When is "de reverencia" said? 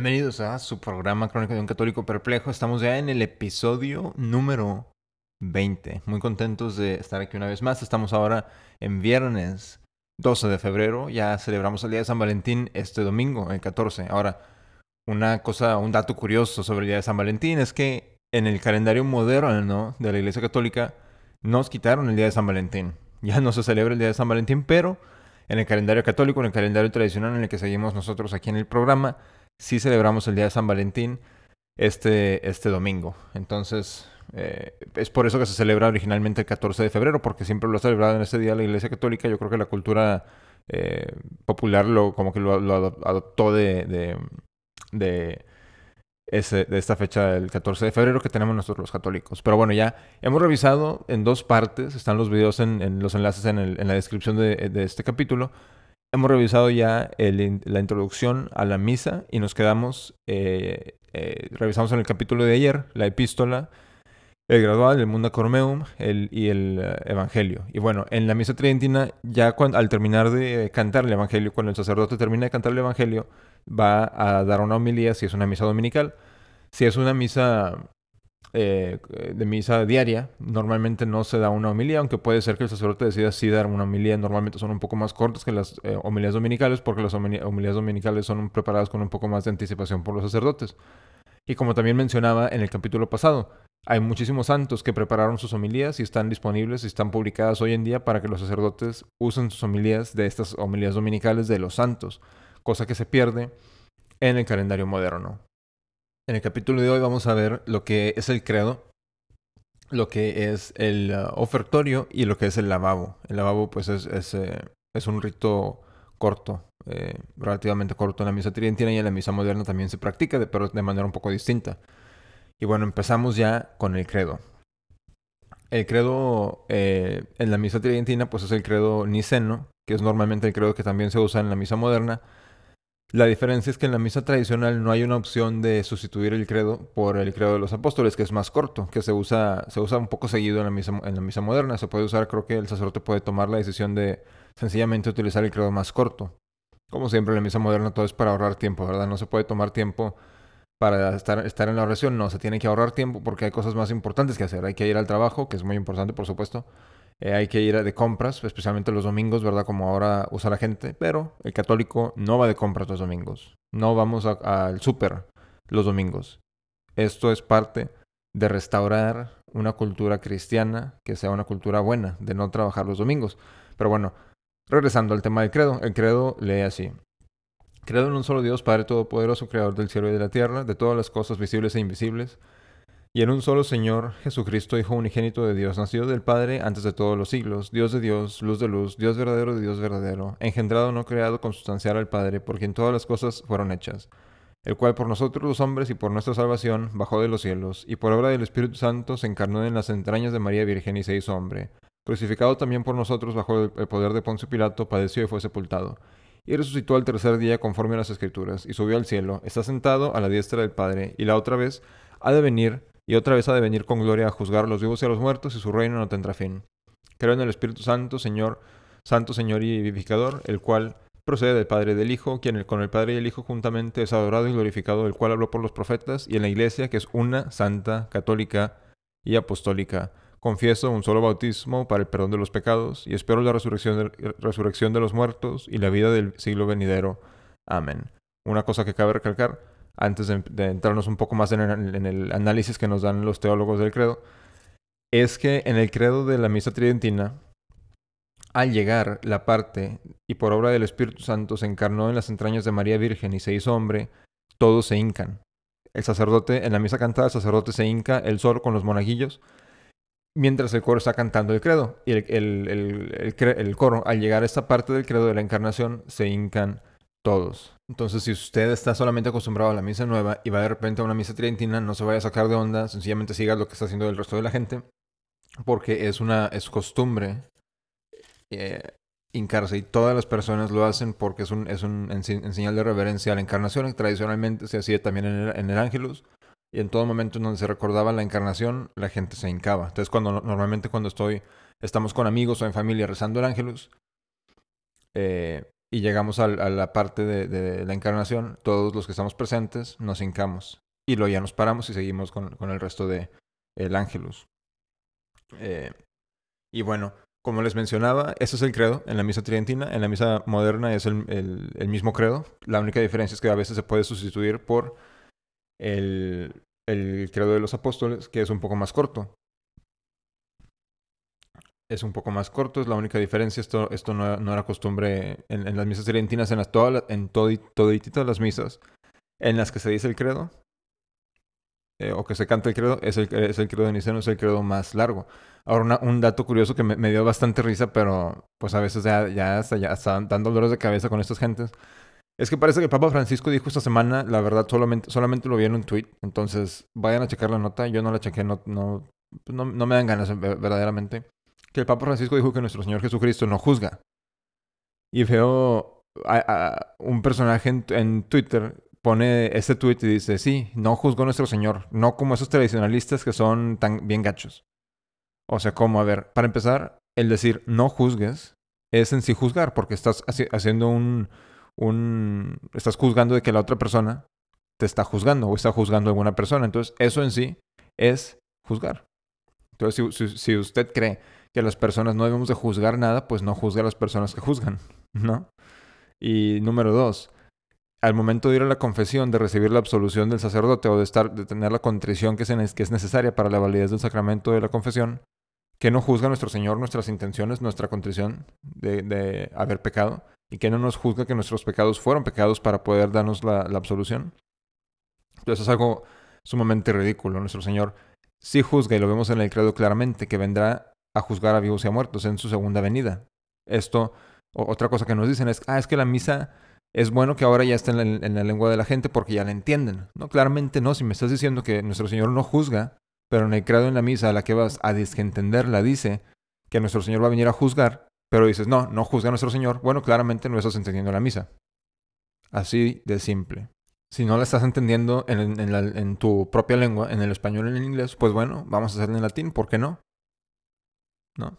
282.76-283.32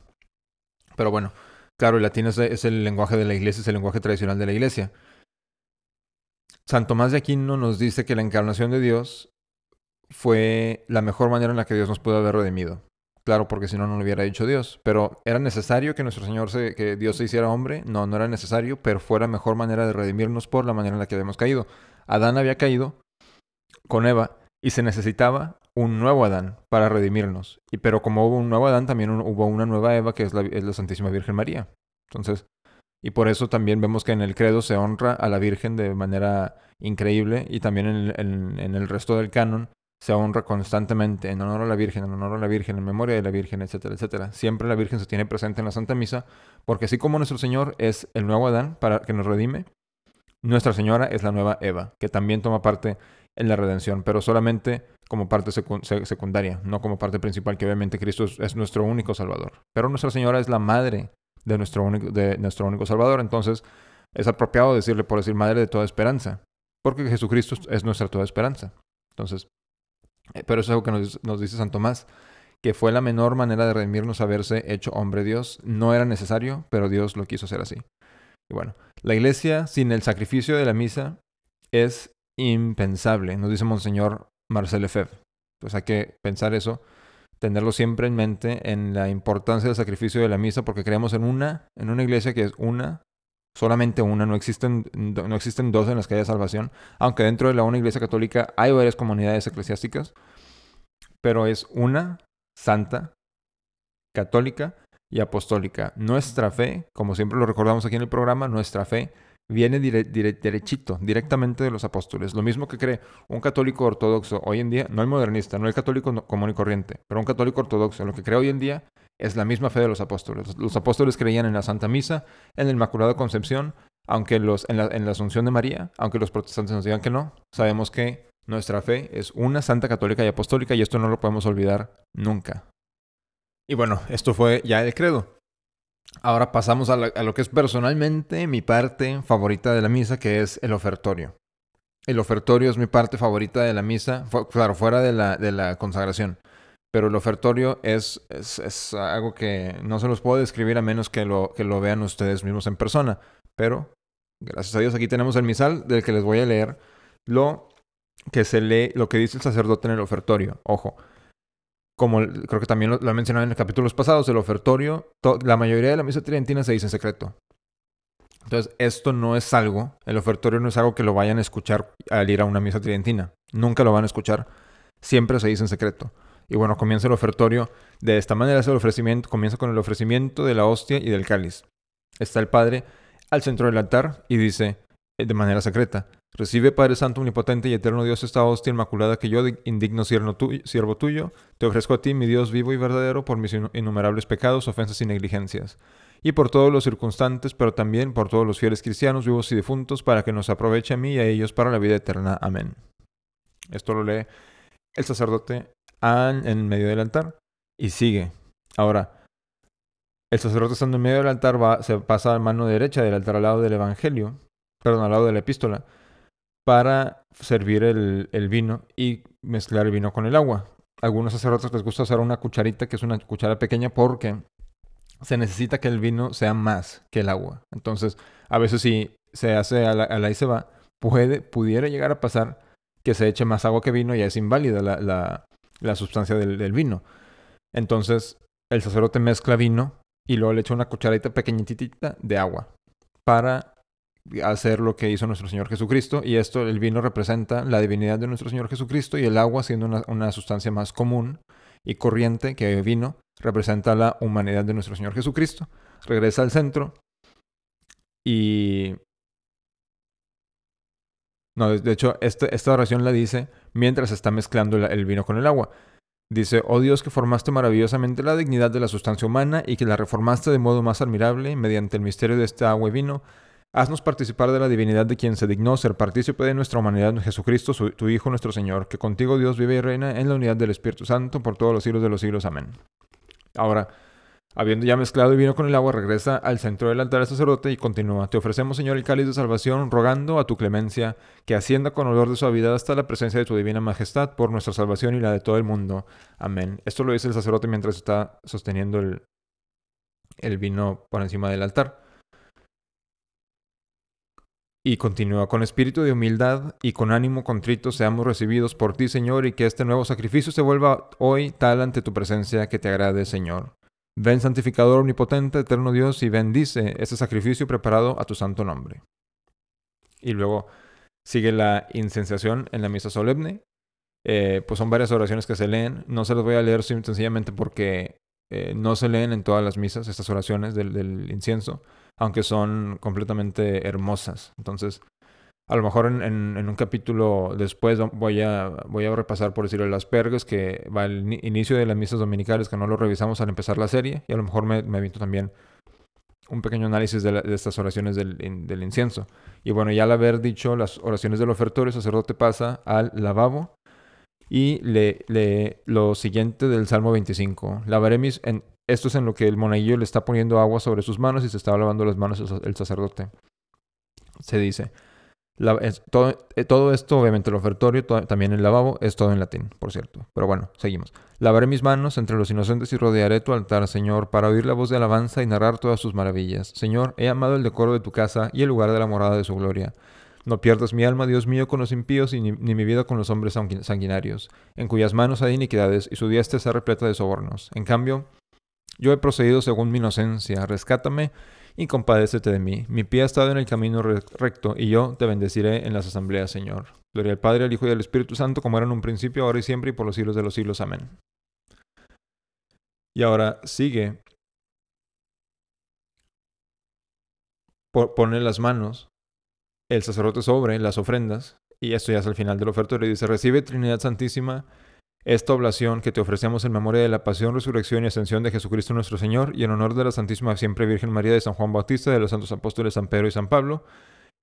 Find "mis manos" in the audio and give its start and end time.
371.68-372.18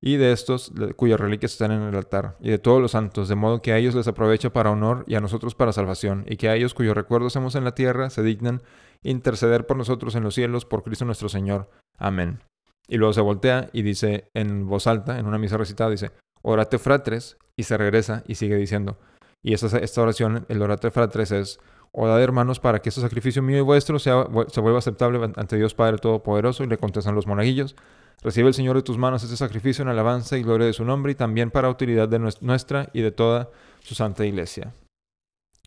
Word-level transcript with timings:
y 0.01 0.17
de 0.17 0.33
estos 0.33 0.73
cuyas 0.97 1.19
reliquias 1.19 1.53
están 1.53 1.73
en 1.73 1.83
el 1.83 1.97
altar, 1.97 2.37
y 2.41 2.51
de 2.51 2.59
todos 2.59 2.83
los 2.83 2.93
santos, 2.93 3.29
de 3.29 3.35
modo 3.35 3.63
que 3.63 3.73
a 3.73 3.79
ellos 3.79 3.95
les 3.95 4.07
aprovecha 4.07 4.53
para 4.53 4.71
honor 4.71 5.05
y 5.07 5.15
a 5.15 5.21
nosotros 5.21 5.55
para 5.55 5.73
salvación, 5.73 6.25
y 6.29 6.37
que 6.37 6.49
a 6.49 6.55
ellos 6.55 6.75
cuyos 6.75 6.95
recuerdos 6.95 7.35
hemos 7.37 7.55
en 7.55 7.65
la 7.65 7.75
tierra 7.75 8.11
se 8.11 8.23
dignan 8.23 8.63
interceder 9.03 9.67
por 9.67 9.77
nosotros 9.77 10.15
en 10.15 10.25
los 10.25 10.35
cielos, 10.35 10.67
por 10.67 10.83
Cristo 10.83 11.05
nuestro 11.05 11.29
Señor. 11.29 11.71
Amén. 11.97 12.41
Y 12.89 12.99
luego 12.99 13.13
se 13.13 13.21
voltea 13.21 13.71
y 13.73 13.83
dice 13.83 14.29
en 14.35 14.67
voz 14.69 14.87
alta, 14.87 15.19
en 15.19 15.27
una 15.27 15.39
misa 15.39 15.57
recitada, 15.57 15.91
dice, 15.91 16.13
Orate 16.43 16.79
fratres, 16.79 17.39
y 17.57 17.65
se 17.65 17.77
regresa 17.77 18.23
y 18.29 18.35
sigue 18.35 18.57
diciendo, 18.57 18.99
y 19.47 19.55
esta, 19.55 19.79
esta 19.79 20.03
oración, 20.03 20.45
el 20.49 20.61
orate 20.61 20.91
fratres 20.91 21.31
es, 21.31 21.61
orad 21.93 22.21
hermanos 22.21 22.59
para 22.59 22.81
que 22.81 22.89
este 22.89 23.01
sacrificio 23.01 23.43
mío 23.43 23.59
y 23.59 23.61
vuestro 23.61 23.99
sea, 24.01 24.27
se 24.49 24.61
vuelva 24.61 24.81
aceptable 24.81 25.21
ante 25.37 25.57
Dios 25.57 25.73
Padre 25.73 25.99
Todopoderoso. 25.99 26.65
Y 26.65 26.67
le 26.67 26.77
contestan 26.79 27.15
los 27.15 27.29
monaguillos, 27.29 27.77
Recibe 28.23 28.49
el 28.49 28.55
Señor 28.55 28.77
de 28.77 28.83
tus 28.83 28.99
manos 28.99 29.23
este 29.23 29.37
sacrificio 29.37 29.83
en 29.83 29.89
alabanza 29.89 30.37
y 30.37 30.43
gloria 30.43 30.67
de 30.67 30.73
su 30.73 30.85
nombre 30.85 31.13
y 31.13 31.15
también 31.15 31.51
para 31.51 31.69
utilidad 31.69 32.09
de 32.09 32.19
nuestra 32.19 32.89
y 32.93 33.03
de 33.03 33.13
toda 33.13 33.51
su 33.81 33.95
santa 33.95 34.25
iglesia. 34.25 34.73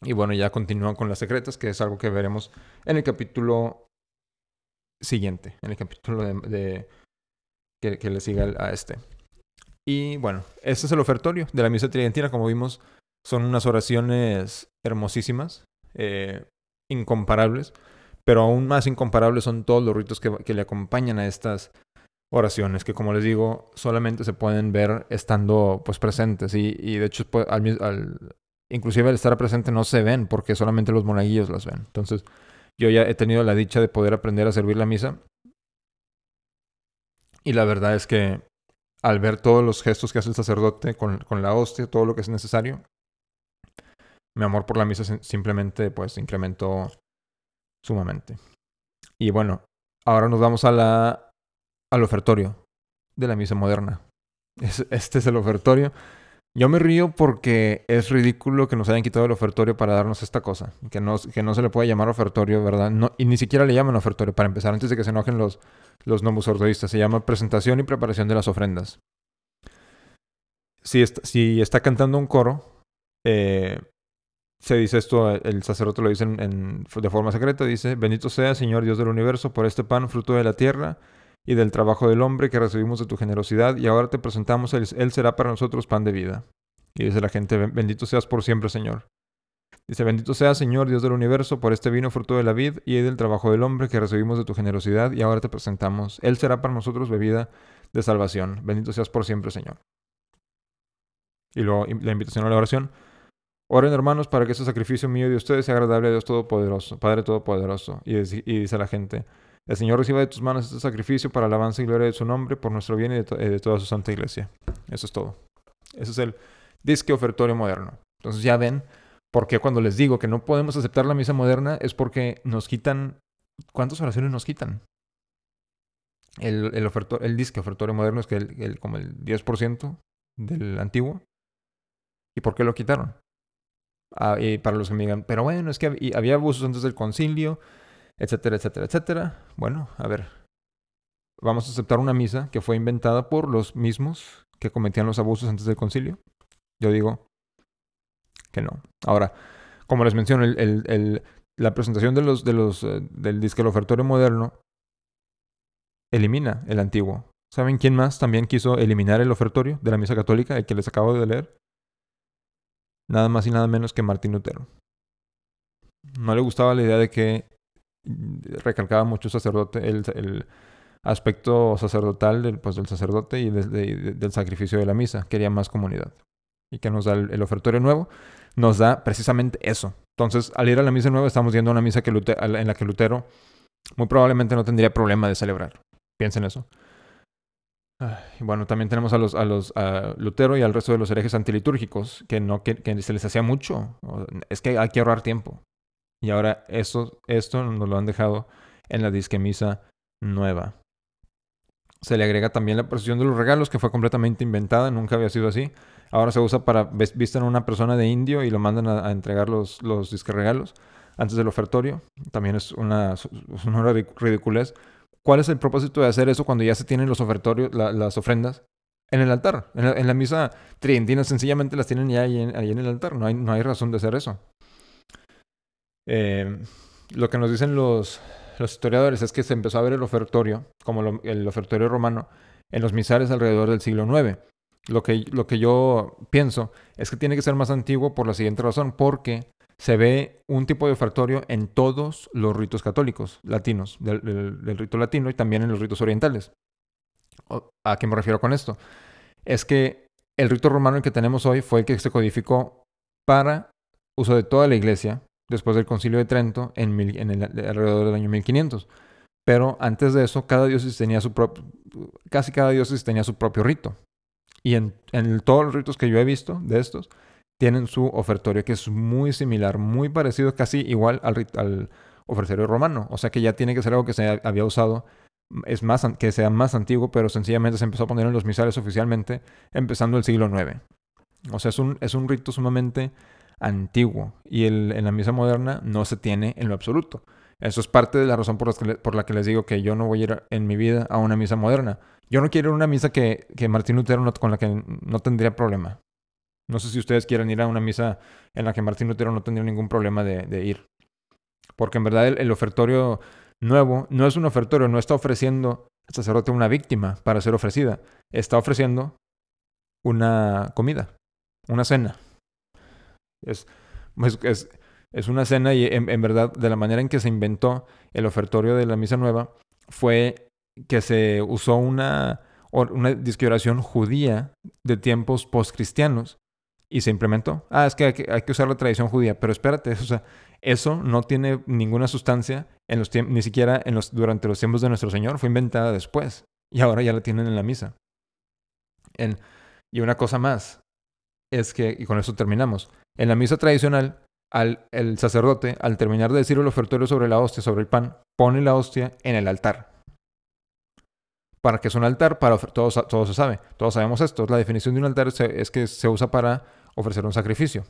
Y 0.01 0.13
bueno, 0.13 0.33
ya 0.33 0.49
continúan 0.49 0.95
con 0.95 1.09
las 1.09 1.19
secretas, 1.19 1.57
que 1.57 1.69
es 1.69 1.79
algo 1.79 1.97
que 1.97 2.09
veremos 2.09 2.51
en 2.85 2.97
el 2.97 3.03
capítulo 3.03 3.87
siguiente, 5.01 5.57
en 5.61 5.71
el 5.71 5.77
capítulo 5.77 6.23
de, 6.23 6.87
que, 7.81 8.09
le 8.09 8.19
siga 8.19 8.53
a 8.57 8.71
este. 8.71 8.97
Y 9.87 10.17
bueno, 10.17 10.43
este 10.61 10.87
es 10.87 10.91
el 10.91 10.99
ofertorio 10.99 11.47
de 11.53 11.63
la 11.63 11.69
misa 11.69 11.89
tridentina, 11.89 12.31
como 12.31 12.47
vimos, 12.47 12.81
son 13.25 13.43
unas 13.43 13.65
oraciones 13.65 14.69
hermosísimas, 14.85 15.65
eh, 15.93 16.45
incomparables, 16.89 17.73
pero 18.25 18.41
aún 18.41 18.67
más 18.67 18.87
incomparables 18.87 19.43
son 19.43 19.63
todos 19.63 19.83
los 19.83 19.95
ritos 19.95 20.19
que, 20.19 20.53
le 20.53 20.61
acompañan 20.61 21.19
a 21.19 21.27
estas 21.27 21.71
oraciones, 22.31 22.83
que 22.83 22.93
como 22.93 23.13
les 23.13 23.23
digo, 23.23 23.71
solamente 23.75 24.23
se 24.23 24.33
pueden 24.33 24.71
ver 24.71 25.07
estando 25.09 25.81
pues 25.83 25.99
presentes 25.99 26.53
y, 26.53 26.97
de 26.97 27.05
hecho 27.05 27.25
pues, 27.25 27.47
al, 27.49 28.35
inclusive 28.71 29.09
al 29.09 29.15
estar 29.15 29.35
presente 29.37 29.71
no 29.71 29.83
se 29.83 30.03
ven 30.03 30.27
porque 30.27 30.55
solamente 30.55 30.91
los 30.91 31.05
monaguillos 31.05 31.49
las 31.49 31.65
ven. 31.65 31.79
Entonces 31.79 32.23
yo 32.79 32.89
ya 32.89 33.01
he 33.03 33.15
tenido 33.15 33.43
la 33.43 33.55
dicha 33.55 33.81
de 33.81 33.89
poder 33.89 34.13
aprender 34.13 34.47
a 34.47 34.51
servir 34.51 34.77
la 34.77 34.85
misa 34.85 35.17
y 37.43 37.53
la 37.53 37.65
verdad 37.65 37.95
es 37.95 38.05
que 38.05 38.41
al 39.01 39.19
ver 39.19 39.41
todos 39.41 39.63
los 39.63 39.81
gestos 39.81 40.13
que 40.13 40.19
hace 40.19 40.29
el 40.29 40.35
sacerdote 40.35 40.93
con, 40.93 41.19
con 41.19 41.41
la 41.41 41.53
hostia, 41.53 41.87
todo 41.87 42.05
lo 42.05 42.15
que 42.15 42.21
es 42.21 42.29
necesario, 42.29 42.83
mi 44.39 44.45
amor 44.45 44.65
por 44.65 44.77
la 44.77 44.85
misa 44.85 45.03
simplemente 45.21 45.91
pues 45.91 46.17
incrementó 46.17 46.91
sumamente. 47.85 48.37
Y 49.19 49.31
bueno, 49.31 49.63
ahora 50.05 50.29
nos 50.29 50.39
vamos 50.39 50.63
a 50.63 50.71
la, 50.71 51.31
al 51.91 52.03
ofertorio 52.03 52.55
de 53.15 53.27
la 53.27 53.35
misa 53.35 53.55
moderna. 53.55 54.01
este 54.89 55.19
es 55.19 55.27
el 55.27 55.35
ofertorio. 55.35 55.91
Yo 56.57 56.67
me 56.67 56.79
río 56.79 57.11
porque 57.11 57.85
es 57.87 58.09
ridículo 58.09 58.67
que 58.67 58.75
nos 58.75 58.89
hayan 58.89 59.03
quitado 59.03 59.25
el 59.25 59.31
ofertorio 59.31 59.77
para 59.77 59.93
darnos 59.93 60.23
esta 60.23 60.41
cosa. 60.41 60.73
Que 60.89 60.99
no, 60.99 61.17
que 61.19 61.43
no 61.43 61.53
se 61.53 61.61
le 61.61 61.69
puede 61.69 61.87
llamar 61.87 62.09
ofertorio, 62.09 62.63
¿verdad? 62.63 62.89
No, 62.89 63.13
y 63.17 63.25
ni 63.25 63.37
siquiera 63.37 63.65
le 63.65 63.73
llaman 63.73 63.95
ofertorio, 63.95 64.33
para 64.33 64.47
empezar, 64.47 64.73
antes 64.73 64.89
de 64.89 64.95
que 64.95 65.03
se 65.03 65.11
enojen 65.11 65.37
los, 65.37 65.59
los 66.05 66.23
nombus 66.23 66.47
ortoístas. 66.47 66.89
Se 66.89 66.97
llama 66.97 67.25
presentación 67.25 67.79
y 67.79 67.83
preparación 67.83 68.27
de 68.27 68.35
las 68.35 68.47
ofrendas. 68.47 68.99
Si 70.81 71.01
está, 71.01 71.21
si 71.23 71.61
está 71.61 71.81
cantando 71.81 72.17
un 72.17 72.25
coro, 72.25 72.81
eh, 73.25 73.79
se 74.59 74.75
dice 74.75 74.97
esto, 74.97 75.31
el 75.31 75.63
sacerdote 75.63 76.01
lo 76.01 76.09
dice 76.09 76.25
de 76.25 77.09
forma 77.09 77.31
secreta, 77.31 77.65
dice, 77.65 77.95
bendito 77.95 78.29
sea, 78.29 78.55
Señor 78.55 78.83
Dios 78.83 78.97
del 78.97 79.07
universo, 79.07 79.53
por 79.53 79.65
este 79.65 79.83
pan, 79.83 80.09
fruto 80.09 80.33
de 80.33 80.43
la 80.43 80.53
tierra 80.53 80.97
y 81.45 81.55
del 81.55 81.71
trabajo 81.71 82.09
del 82.09 82.21
hombre 82.21 82.49
que 82.49 82.59
recibimos 82.59 82.99
de 82.99 83.05
tu 83.05 83.15
generosidad, 83.15 83.77
y 83.77 83.87
ahora 83.87 84.09
te 84.09 84.19
presentamos, 84.19 84.73
él, 84.73 84.85
él 84.97 85.11
será 85.11 85.35
para 85.35 85.49
nosotros 85.49 85.87
pan 85.87 86.03
de 86.03 86.11
vida. 86.11 86.43
Y 86.93 87.05
dice 87.05 87.21
la 87.21 87.29
gente, 87.29 87.57
bendito 87.57 88.05
seas 88.05 88.27
por 88.27 88.43
siempre, 88.43 88.69
Señor. 88.69 89.07
Dice, 89.87 90.03
bendito 90.03 90.33
sea, 90.33 90.53
Señor 90.53 90.89
Dios 90.89 91.01
del 91.01 91.13
universo, 91.13 91.59
por 91.59 91.73
este 91.73 91.89
vino 91.89 92.11
fruto 92.11 92.35
de 92.35 92.43
la 92.43 92.53
vid 92.53 92.79
y 92.85 92.97
del 92.97 93.15
trabajo 93.15 93.51
del 93.51 93.63
hombre 93.63 93.87
que 93.87 93.99
recibimos 93.99 94.37
de 94.37 94.45
tu 94.45 94.53
generosidad, 94.53 95.13
y 95.13 95.21
ahora 95.21 95.39
te 95.39 95.49
presentamos, 95.49 96.19
él 96.21 96.37
será 96.37 96.61
para 96.61 96.73
nosotros 96.73 97.09
bebida 97.09 97.49
de 97.93 98.03
salvación. 98.03 98.59
Bendito 98.63 98.93
seas 98.93 99.09
por 99.09 99.25
siempre, 99.25 99.51
Señor. 99.51 99.77
Y 101.55 101.61
luego 101.61 101.87
la 102.01 102.11
invitación 102.11 102.45
a 102.45 102.49
la 102.49 102.57
oración. 102.57 102.91
Oren 103.71 103.93
hermanos 103.93 104.27
para 104.27 104.45
que 104.45 104.53
ese 104.53 104.65
sacrificio 104.65 105.07
mío 105.07 105.29
de 105.29 105.35
ustedes 105.35 105.65
sea 105.65 105.75
agradable 105.75 106.07
a 106.07 106.11
Dios 106.11 106.25
Todopoderoso, 106.25 106.99
Padre 106.99 107.21
Todopoderoso. 107.21 108.01
Y, 108.03 108.15
dice 108.15 108.77
la 108.79 108.87
gente, 108.87 109.25
el 109.67 109.77
Señor 109.77 109.99
reciba 109.99 110.19
de 110.19 110.27
tus 110.27 110.41
manos 110.41 110.65
este 110.65 110.79
sacrificio 110.79 111.29
para 111.29 111.45
alabanza 111.45 111.83
y 111.83 111.85
gloria 111.85 112.07
de 112.07 112.13
su 112.13 112.25
nombre, 112.25 112.57
por 112.57 112.71
nuestro 112.71 112.95
bien 112.95 113.11
y 113.11 113.21
de, 113.21 113.23
de 113.23 113.59
toda 113.59 113.79
su 113.79 113.85
santa 113.85 114.11
iglesia. 114.11 114.49
Eso 114.89 115.05
es 115.05 115.11
todo. 115.11 115.35
Ese 115.93 116.11
es 116.11 116.17
el 116.17 116.35
disque 116.81 117.13
ofertorio 117.13 117.55
moderno. 117.55 117.93
Entonces 118.19 118.41
ya 118.41 118.57
ven 118.57 118.83
por 119.31 119.45
qué 119.45 119.59
cuando 119.59 119.81
les 119.81 119.97
digo 119.97 120.17
que 120.17 120.27
no 120.27 120.45
podemos 120.45 120.75
aceptar 120.75 121.05
la 121.05 121.13
misa 121.13 121.33
moderna 121.33 121.77
es 121.79 121.93
porque 121.93 122.41
nos 122.43 122.67
quitan... 122.67 123.19
¿Cuántas 123.71 124.01
oraciones 124.01 124.31
nos 124.31 124.45
quitan? 124.45 124.81
El, 126.39 126.73
el, 126.73 126.89
el 127.21 127.37
disque 127.37 127.59
ofertorio 127.59 127.93
moderno 127.93 128.19
es 128.19 128.25
que 128.25 128.35
el, 128.35 128.79
como 128.79 128.97
el 128.97 129.15
10% 129.19 129.95
del 130.37 130.79
antiguo. 130.79 131.21
¿Y 132.35 132.41
por 132.41 132.55
qué 132.55 132.63
lo 132.63 132.73
quitaron? 132.73 133.13
Ah, 134.15 134.37
y 134.39 134.57
para 134.57 134.77
los 134.77 134.89
que 134.89 134.95
me 134.95 135.03
digan, 135.03 135.23
pero 135.23 135.43
bueno, 135.43 135.69
es 135.69 135.77
que 135.77 136.11
había 136.15 136.33
abusos 136.33 136.63
antes 136.63 136.81
del 136.81 136.95
concilio, 136.95 137.59
etcétera, 138.17 138.55
etcétera, 138.55 138.85
etcétera. 138.85 139.45
Bueno, 139.55 139.89
a 139.97 140.07
ver, 140.07 140.27
vamos 141.41 141.67
a 141.67 141.71
aceptar 141.71 141.99
una 141.99 142.13
misa 142.13 142.49
que 142.51 142.61
fue 142.61 142.75
inventada 142.75 143.29
por 143.29 143.47
los 143.47 143.75
mismos 143.75 144.45
que 144.59 144.71
cometían 144.71 145.05
los 145.05 145.19
abusos 145.19 145.47
antes 145.47 145.65
del 145.65 145.75
concilio. 145.75 146.19
Yo 146.81 146.91
digo 146.91 147.27
que 148.51 148.61
no. 148.61 148.81
Ahora, 149.05 149.33
como 149.87 150.03
les 150.03 150.15
menciono, 150.15 150.43
el, 150.43 151.23
la 151.57 151.73
presentación 151.73 152.15
de 152.15 152.21
los, 152.21 152.43
de 152.43 152.53
los, 152.53 152.83
eh, 152.83 153.01
del 153.11 153.67
ofertorio 153.67 154.03
moderno 154.03 154.53
elimina 156.11 156.63
el 156.67 156.79
antiguo. 156.79 157.25
¿Saben 157.53 157.77
quién 157.77 157.95
más 157.95 158.19
también 158.19 158.45
quiso 158.45 158.77
eliminar 158.77 159.21
el 159.21 159.31
ofertorio 159.31 159.79
de 159.81 159.91
la 159.91 159.97
misa 159.97 160.15
católica, 160.15 160.57
el 160.57 160.65
que 160.65 160.75
les 160.75 160.87
acabo 160.87 161.13
de 161.13 161.25
leer? 161.25 161.58
Nada 163.09 163.27
más 163.27 163.45
y 163.47 163.51
nada 163.51 163.67
menos 163.67 163.91
que 163.93 164.03
Martín 164.03 164.31
Lutero. 164.31 164.67
No 166.17 166.33
le 166.33 166.41
gustaba 166.41 166.73
la 166.73 166.83
idea 166.83 166.97
de 166.97 167.09
que 167.09 167.45
recalcaba 168.63 169.03
mucho 169.03 169.29
sacerdote, 169.29 169.87
el, 169.87 170.45
aspecto 171.03 171.77
sacerdotal 171.77 172.43
del, 172.43 172.59
pues, 172.59 172.75
sacerdote 172.75 173.39
y 173.39 173.49
del 173.49 174.31
sacrificio 174.31 174.79
de 174.79 174.85
la 174.85 174.93
misa. 174.93 175.25
Quería 175.29 175.49
más 175.49 175.69
comunidad. 175.69 176.13
Y 176.71 176.79
que 176.79 176.91
nos 176.91 177.05
da 177.05 177.13
el, 177.13 177.41
ofertorio 177.41 177.79
nuevo, 177.79 178.09
nos 178.55 178.77
da 178.77 179.03
precisamente 179.03 179.59
eso. 179.61 179.93
Entonces, 180.17 180.51
al 180.55 180.69
ir 180.69 180.79
a 180.79 180.83
la 180.83 180.91
misa 180.91 181.09
nueva, 181.09 181.27
estamos 181.27 181.53
yendo 181.53 181.71
a 181.71 181.73
una 181.73 181.81
misa 181.81 182.01
en 182.05 182.67
la 182.67 182.73
que 182.73 182.85
Lutero 182.85 183.25
muy 183.95 184.07
probablemente 184.07 184.55
no 184.55 184.63
tendría 184.63 184.93
problema 184.93 185.27
de 185.27 185.35
celebrar. 185.35 185.81
Piensen 186.19 186.43
eso 186.43 186.67
bueno, 188.39 188.65
también 188.65 188.87
tenemos 188.87 189.11
a 189.13 189.17
los, 189.17 189.35
a 189.35 189.43
los 189.43 189.73
a 189.75 190.13
Lutero 190.17 190.57
y 190.57 190.61
al 190.61 190.73
resto 190.73 190.91
de 190.91 190.97
los 190.97 191.11
herejes 191.11 191.33
antilitúrgicos 191.33 192.23
que 192.27 192.39
no 192.39 192.63
que, 192.63 193.01
se 193.01 193.13
les 193.13 193.25
hacía 193.25 193.41
mucho. 193.41 193.97
Es 194.49 194.61
que 194.61 194.77
hay 194.77 194.89
que 194.89 194.99
ahorrar 194.99 195.21
tiempo. 195.21 195.61
Y 196.21 196.31
ahora 196.31 196.65
esto, 196.67 197.19
esto 197.27 197.63
nos 197.63 197.87
lo 197.87 197.97
han 197.97 198.05
dejado 198.05 198.47
en 198.87 199.01
la 199.01 199.11
disquemisa 199.11 199.81
nueva. 200.21 200.75
Se 202.01 202.17
le 202.17 202.23
agrega 202.23 202.49
también 202.49 202.77
la 202.77 202.87
procesión 202.87 203.19
de 203.19 203.25
los 203.25 203.37
regalos, 203.37 203.69
que 203.69 203.79
fue 203.79 203.91
completamente 203.91 204.43
inventada, 204.45 204.89
nunca 204.89 205.15
había 205.15 205.29
sido 205.29 205.49
así. 205.49 205.71
Ahora 206.11 206.31
se 206.31 206.39
usa 206.39 206.63
para 206.63 206.85
visten 206.85 207.43
a 207.43 207.45
una 207.45 207.65
persona 207.65 207.97
de 207.97 208.07
indio 208.07 208.43
y 208.43 208.49
lo 208.49 208.59
mandan 208.59 208.87
a, 208.87 209.11
entregar 209.11 209.49
los, 209.49 209.81
los 209.83 210.09
disque 210.09 210.31
regalos 210.31 210.73
antes 211.17 211.35
del 211.35 211.49
ofertorio. 211.49 212.01
También 212.31 212.55
es 212.55 212.71
una, 212.71 213.13
es 213.13 213.25
una 213.65 213.83
ridiculez 213.83 214.73
¿Cuál 215.23 215.39
es 215.39 215.49
el 215.49 215.57
propósito 215.57 216.01
de 216.01 216.07
hacer 216.07 216.29
eso 216.29 216.45
cuando 216.45 216.63
ya 216.63 216.75
se 216.75 216.85
tienen 216.85 217.09
los 217.09 217.21
ofertorios, 217.21 217.73
las 217.73 218.17
ofrendas? 218.17 218.63
En 219.11 219.21
el 219.21 219.31
altar. 219.31 219.71
En 219.73 220.07
la, 220.07 220.13
misa 220.13 220.51
tridentina 220.79 221.23
sencillamente 221.23 221.75
las 221.75 221.87
tienen 221.87 222.09
ya 222.09 222.21
ahí 222.21 222.39
en, 222.39 222.77
el 222.77 222.87
altar. 222.87 223.15
No 223.15 223.51
hay, 223.51 223.61
razón 223.63 223.91
de 223.91 223.97
hacer 223.97 224.15
eso. 224.15 224.39
Eh, 226.07 226.59
lo 227.15 227.29
que 227.29 227.37
nos 227.37 227.49
dicen 227.49 227.75
los, 227.75 228.21
historiadores 228.59 229.21
es 229.21 229.31
que 229.31 229.43
se 229.43 229.53
empezó 229.53 229.79
a 229.79 229.81
ver 229.81 229.93
el 229.93 230.03
ofertorio, 230.03 230.65
como 230.83 231.19
el 231.23 231.47
ofertorio 231.47 231.89
romano, 231.89 232.27
en 232.71 232.81
los 232.81 232.93
misales 232.93 233.31
alrededor 233.31 233.69
del 233.69 233.81
siglo 233.81 234.05
IX. 234.05 234.37
Lo 234.87 235.03
que, 235.03 235.25
lo 235.31 235.47
que 235.47 235.59
yo 235.59 236.17
pienso 236.29 236.71
es 236.97 237.09
que 237.09 237.17
tiene 237.17 237.35
que 237.35 237.41
ser 237.41 237.55
más 237.55 237.71
antiguo 237.71 238.13
por 238.13 238.27
la 238.27 238.33
siguiente 238.33 238.63
razón, 238.63 238.91
porque 238.91 239.51
se 239.79 239.95
ve 239.95 240.41
un 240.47 240.65
tipo 240.65 240.87
de 240.87 240.93
ofertorio 240.93 241.43
en 241.47 241.67
todos 241.67 242.29
los 242.33 242.55
ritos 242.55 242.83
católicos 242.83 243.39
latinos, 243.43 243.97
del, 244.01 244.77
rito 244.77 244.97
latino 244.97 245.29
y 245.29 245.33
también 245.33 245.63
en 245.63 245.69
los 245.69 245.79
ritos 245.79 246.01
orientales. 246.01 246.51
¿A 247.85 247.95
qué 247.95 248.05
me 248.05 248.15
refiero 248.15 248.41
con 248.41 248.51
esto? 248.51 248.77
Es 249.45 249.63
que 249.63 250.07
el 250.37 250.49
rito 250.49 250.67
romano 250.67 251.01
que 251.01 251.11
tenemos 251.11 251.45
hoy 251.45 251.61
fue 251.61 251.79
el 251.79 251.85
que 251.85 251.97
se 251.97 252.11
codificó 252.11 252.83
para 253.25 253.71
uso 254.17 254.35
de 254.35 254.43
toda 254.43 254.67
la 254.67 254.75
iglesia 254.75 255.21
después 255.49 255.77
del 255.77 255.85
concilio 255.85 256.19
de 256.19 256.25
Trento 256.25 256.73
en, 256.75 256.99
el, 256.99 257.43
alrededor 257.43 258.05
del 258.05 258.15
año 258.15 258.29
1500. 258.29 258.87
Pero 259.45 259.77
antes 259.79 260.13
de 260.13 260.25
eso, 260.25 260.45
cada 260.45 260.67
diócesis 260.67 260.97
tenía 260.97 261.21
su 261.21 261.33
propio, 261.33 261.63
casi 262.29 262.51
cada 262.51 262.71
diócesis 262.71 263.05
tenía 263.05 263.23
su 263.23 263.35
propio 263.35 263.63
rito. 263.63 263.95
Y 264.61 264.75
en, 264.75 264.93
en 265.13 265.39
todos 265.39 265.63
los 265.63 265.73
ritos 265.73 265.97
que 265.97 266.09
yo 266.09 266.19
he 266.19 266.25
visto 266.25 266.59
de 266.63 266.79
estos, 266.79 267.09
tienen 267.59 267.87
su 267.87 268.07
ofertorio 268.07 268.63
que 268.63 268.71
es 268.73 268.87
muy 268.87 269.33
similar, 269.33 269.77
muy 269.77 270.09
parecido, 270.09 270.55
casi 270.55 270.79
igual 270.79 271.19
al, 271.23 271.45
al 271.57 271.89
ofertorio 272.25 272.65
romano. 272.65 273.07
O 273.11 273.17
sea 273.17 273.29
que 273.29 273.41
ya 273.41 273.53
tiene 273.53 273.75
que 273.75 273.83
ser 273.83 273.93
algo 273.93 274.05
que 274.05 274.13
se 274.13 274.39
había 274.43 274.65
usado, 274.65 275.05
es 275.65 275.83
más, 275.83 276.07
que 276.17 276.31
sea 276.31 276.49
más 276.49 276.73
antiguo, 276.73 277.11
pero 277.11 277.27
sencillamente 277.27 277.77
se 277.77 277.83
empezó 277.83 278.05
a 278.05 278.07
poner 278.07 278.25
en 278.25 278.33
los 278.33 278.45
misales 278.45 278.77
oficialmente 278.77 279.41
empezando 279.73 280.17
el 280.17 280.23
siglo 280.23 280.47
IX. 280.47 280.79
O 281.51 281.59
sea, 281.59 281.69
es 281.69 281.79
un, 281.79 281.97
es 282.01 282.15
un 282.15 282.29
rito 282.29 282.51
sumamente 282.51 283.11
antiguo 283.59 284.33
y 284.45 284.63
el, 284.63 284.93
en 284.93 285.03
la 285.03 285.11
misa 285.11 285.33
moderna 285.33 285.81
no 285.83 286.05
se 286.05 286.15
tiene 286.15 286.53
en 286.57 286.69
lo 286.69 286.75
absoluto. 286.75 287.23
Eso 287.59 287.81
es 287.81 287.87
parte 287.89 288.17
de 288.17 288.25
la 288.25 288.37
razón 288.37 288.57
por, 288.57 289.15
la 289.15 289.25
que 289.25 289.33
les 289.33 289.45
digo 289.45 289.65
que 289.65 289.81
yo 289.81 289.95
no 289.95 290.07
voy 290.07 290.21
a 290.21 290.23
ir 290.23 290.43
en 290.49 290.65
mi 290.65 290.77
vida 290.77 291.07
a 291.09 291.17
una 291.17 291.35
misa 291.35 291.57
moderna. 291.57 291.99
Yo 292.29 292.39
no 292.39 292.49
quiero 292.49 292.69
ir 292.69 292.73
a 292.73 292.75
una 292.75 292.87
misa 292.87 293.09
que, 293.09 293.47
que 293.57 293.67
Martín 293.67 293.97
Lutero 293.97 294.23
con 294.39 294.51
la 294.51 294.57
que 294.57 294.81
no 295.01 295.19
tendría 295.19 295.57
problema. 295.57 295.99
No 296.69 296.79
sé 296.79 296.89
si 296.89 296.99
ustedes 296.99 297.25
quieren 297.25 297.49
ir 297.49 297.61
a 297.61 297.67
una 297.67 297.79
misa 297.79 298.19
en 298.53 298.65
la 298.65 298.73
que 298.73 298.81
Martín 298.81 299.07
Lutero 299.07 299.31
no 299.31 299.41
tendría 299.41 299.63
ningún 299.63 299.89
problema 299.89 300.23
de, 300.23 300.63
ir. 300.63 300.85
Porque 301.75 301.97
en 301.97 302.03
verdad 302.03 302.27
el, 302.27 302.51
ofertorio 302.51 303.19
nuevo 303.61 304.07
no 304.11 304.27
es 304.27 304.35
un 304.35 304.45
ofertorio, 304.45 304.87
no 304.87 304.99
está 304.99 305.15
ofreciendo 305.15 305.87
al 306.07 306.15
sacerdote 306.15 306.51
una 306.51 306.67
víctima 306.67 307.17
para 307.23 307.41
ser 307.41 307.55
ofrecida. 307.55 307.99
Está 308.31 308.57
ofreciendo 308.57 309.17
una 310.05 310.71
comida, 310.75 311.15
una 311.67 311.83
cena. 311.83 312.17
Es, 313.43 313.65
es, 314.43 314.69
es 315.11 315.27
una 315.27 315.45
cena 315.45 315.73
y 315.73 315.85
en, 315.85 316.21
verdad 316.21 316.53
de 316.53 316.69
la 316.69 316.75
manera 316.75 317.01
en 317.01 317.09
que 317.09 317.19
se 317.19 317.29
inventó 317.29 317.85
el 318.13 318.25
ofertorio 318.25 318.75
de 318.75 318.85
la 318.85 318.95
misa 318.95 319.17
nueva 319.17 319.55
fue 319.87 320.47
que 320.87 321.01
se 321.01 321.41
usó 321.41 321.77
una, 321.77 322.41
una 322.71 323.17
judía 323.81 324.53
de 324.85 324.97
tiempos 324.97 325.47
postcristianos 325.47 326.37
y 326.91 327.01
se 327.01 327.11
implementó. 327.11 327.65
Ah, 327.69 327.85
es 327.85 327.95
que 327.95 328.05
hay, 328.05 328.41
que 328.41 328.51
usar 328.51 328.67
la 328.67 328.75
tradición 328.75 329.07
judía, 329.07 329.39
pero 329.39 329.53
espérate, 329.53 329.91
o 329.93 329.95
sea, 329.95 330.23
eso 330.61 331.01
no 331.03 331.21
tiene 331.23 331.63
ninguna 331.67 332.07
sustancia 332.07 332.67
en 332.89 332.99
los 332.99 333.13
ni 333.13 333.41
siquiera 333.41 333.81
en 333.85 333.95
los, 333.95 334.13
durante 334.13 334.47
los 334.47 334.59
tiempos 334.59 334.81
de 334.81 334.89
nuestro 334.89 335.09
Señor, 335.09 335.39
fue 335.39 335.47
inventada 335.47 335.91
después 335.91 336.45
y 336.71 336.81
ahora 336.81 337.01
ya 337.01 337.13
la 337.13 337.21
tienen 337.21 337.47
en 337.47 337.55
la 337.55 337.63
misa. 337.63 337.95
y 339.91 340.01
una 340.01 340.17
cosa 340.17 340.39
más 340.39 340.81
es 341.51 341.73
que, 341.73 341.95
y 341.97 342.05
con 342.05 342.19
eso 342.19 342.35
terminamos, 342.35 342.91
en 343.17 343.27
la 343.29 343.35
misa 343.35 343.57
tradicional 343.57 344.23
al, 344.51 344.87
el 344.91 345.17
sacerdote, 345.17 345.77
al 345.79 345.97
terminar 345.97 346.31
de 346.31 346.37
decir 346.39 346.57
el 346.57 346.67
ofertorio 346.67 347.07
sobre 347.07 347.27
la 347.27 347.39
hostia, 347.39 347.61
sobre 347.61 347.81
el 347.81 347.87
pan, 347.87 348.17
pone 348.37 348.61
la 348.61 348.75
hostia 348.75 349.17
en 349.23 349.35
el 349.35 349.47
altar. 349.47 349.91
¿Para 351.61 351.79
que 351.79 351.89
es 351.89 351.95
un 351.95 352.03
altar? 352.03 352.39
Para 352.39 352.57
todos, 352.57 352.93
todos 353.09 353.27
se 353.27 353.33
sabe. 353.33 353.59
Todos 353.75 353.95
sabemos 353.95 354.21
esto. 354.21 354.45
La 354.47 354.57
definición 354.57 354.95
de 354.95 355.01
un 355.01 355.05
altar 355.05 355.27
es 355.27 355.71
que 355.71 355.87
se 355.87 356.07
usa 356.07 356.31
para 356.31 356.63
ofrecer 356.95 357.25
un 357.25 357.33
sacrificio. 357.33 357.85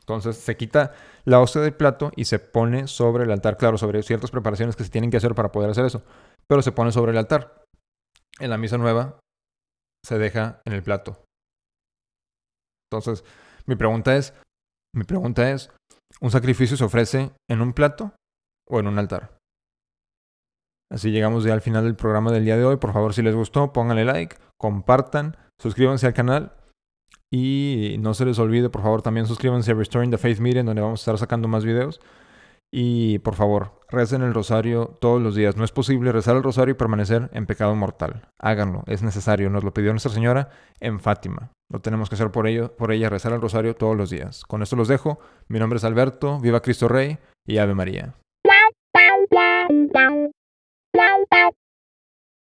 Entonces 0.00 0.36
se 0.36 0.56
quita 0.56 0.92
la 1.24 1.40
hostia 1.40 1.62
del 1.62 1.74
plato 1.74 2.12
y 2.14 2.26
se 2.26 2.38
pone 2.38 2.88
sobre 2.88 3.24
el 3.24 3.30
altar. 3.30 3.56
Claro, 3.56 3.78
sobre 3.78 4.02
ciertas 4.02 4.30
preparaciones 4.30 4.76
que 4.76 4.84
se 4.84 4.90
tienen 4.90 5.10
que 5.10 5.16
hacer 5.16 5.34
para 5.34 5.50
poder 5.50 5.70
hacer 5.70 5.84
eso. 5.84 6.02
Pero 6.46 6.62
se 6.62 6.72
pone 6.72 6.92
sobre 6.92 7.12
el 7.12 7.18
altar. 7.18 7.64
En 8.38 8.50
la 8.50 8.58
misa 8.58 8.76
nueva 8.76 9.18
se 10.04 10.18
deja 10.18 10.60
en 10.66 10.74
el 10.74 10.82
plato. 10.82 11.24
Entonces, 12.92 13.24
mi 13.66 13.76
pregunta 13.76 14.14
es, 14.16 14.34
mi 14.94 15.04
pregunta 15.04 15.50
es, 15.50 15.70
¿un 16.20 16.30
sacrificio 16.30 16.76
se 16.76 16.84
ofrece 16.84 17.32
en 17.48 17.62
un 17.62 17.72
plato 17.72 18.12
o 18.68 18.80
en 18.80 18.86
un 18.86 18.98
altar? 18.98 19.38
Así 20.92 21.10
llegamos 21.10 21.44
ya 21.44 21.54
al 21.54 21.62
final 21.62 21.84
del 21.84 21.96
programa 21.96 22.30
del 22.30 22.44
día 22.44 22.56
de 22.56 22.64
hoy. 22.64 22.76
Por 22.76 22.92
favor, 22.92 23.14
si 23.14 23.22
les 23.22 23.34
gustó, 23.34 23.72
pónganle 23.72 24.04
like, 24.04 24.36
compartan, 24.60 25.36
suscríbanse 25.58 26.06
al 26.06 26.14
canal 26.14 26.52
y 27.36 27.96
no 27.98 28.14
se 28.14 28.24
les 28.24 28.38
olvide, 28.38 28.70
por 28.70 28.82
favor, 28.82 29.02
también 29.02 29.26
suscríbanse 29.26 29.72
a 29.72 29.74
Restoring 29.74 30.12
the 30.12 30.18
Faith 30.18 30.38
Meeting, 30.38 30.66
donde 30.66 30.82
vamos 30.82 31.00
a 31.00 31.02
estar 31.02 31.18
sacando 31.18 31.48
más 31.48 31.64
videos. 31.64 32.00
Y 32.72 33.18
por 33.18 33.34
favor, 33.34 33.80
recen 33.88 34.22
el 34.22 34.32
rosario 34.32 34.96
todos 35.00 35.20
los 35.20 35.34
días. 35.34 35.56
No 35.56 35.64
es 35.64 35.72
posible 35.72 36.12
rezar 36.12 36.36
el 36.36 36.44
rosario 36.44 36.74
y 36.74 36.76
permanecer 36.76 37.30
en 37.32 37.46
pecado 37.46 37.74
mortal. 37.74 38.28
Háganlo, 38.38 38.84
es 38.86 39.02
necesario. 39.02 39.50
Nos 39.50 39.64
lo 39.64 39.74
pidió 39.74 39.90
Nuestra 39.90 40.12
Señora 40.12 40.50
en 40.78 41.00
Fátima. 41.00 41.50
Lo 41.72 41.80
tenemos 41.80 42.08
que 42.08 42.14
hacer 42.14 42.30
por 42.30 42.46
ello, 42.46 42.76
por 42.76 42.92
ella, 42.92 43.10
rezar 43.10 43.32
el 43.32 43.40
rosario 43.40 43.74
todos 43.74 43.96
los 43.96 44.10
días. 44.10 44.44
Con 44.44 44.62
esto 44.62 44.76
los 44.76 44.86
dejo. 44.86 45.18
Mi 45.48 45.58
nombre 45.58 45.78
es 45.78 45.84
Alberto, 45.84 46.38
viva 46.38 46.62
Cristo 46.62 46.86
Rey 46.86 47.18
y 47.44 47.58
Ave 47.58 47.74
María. 47.74 48.14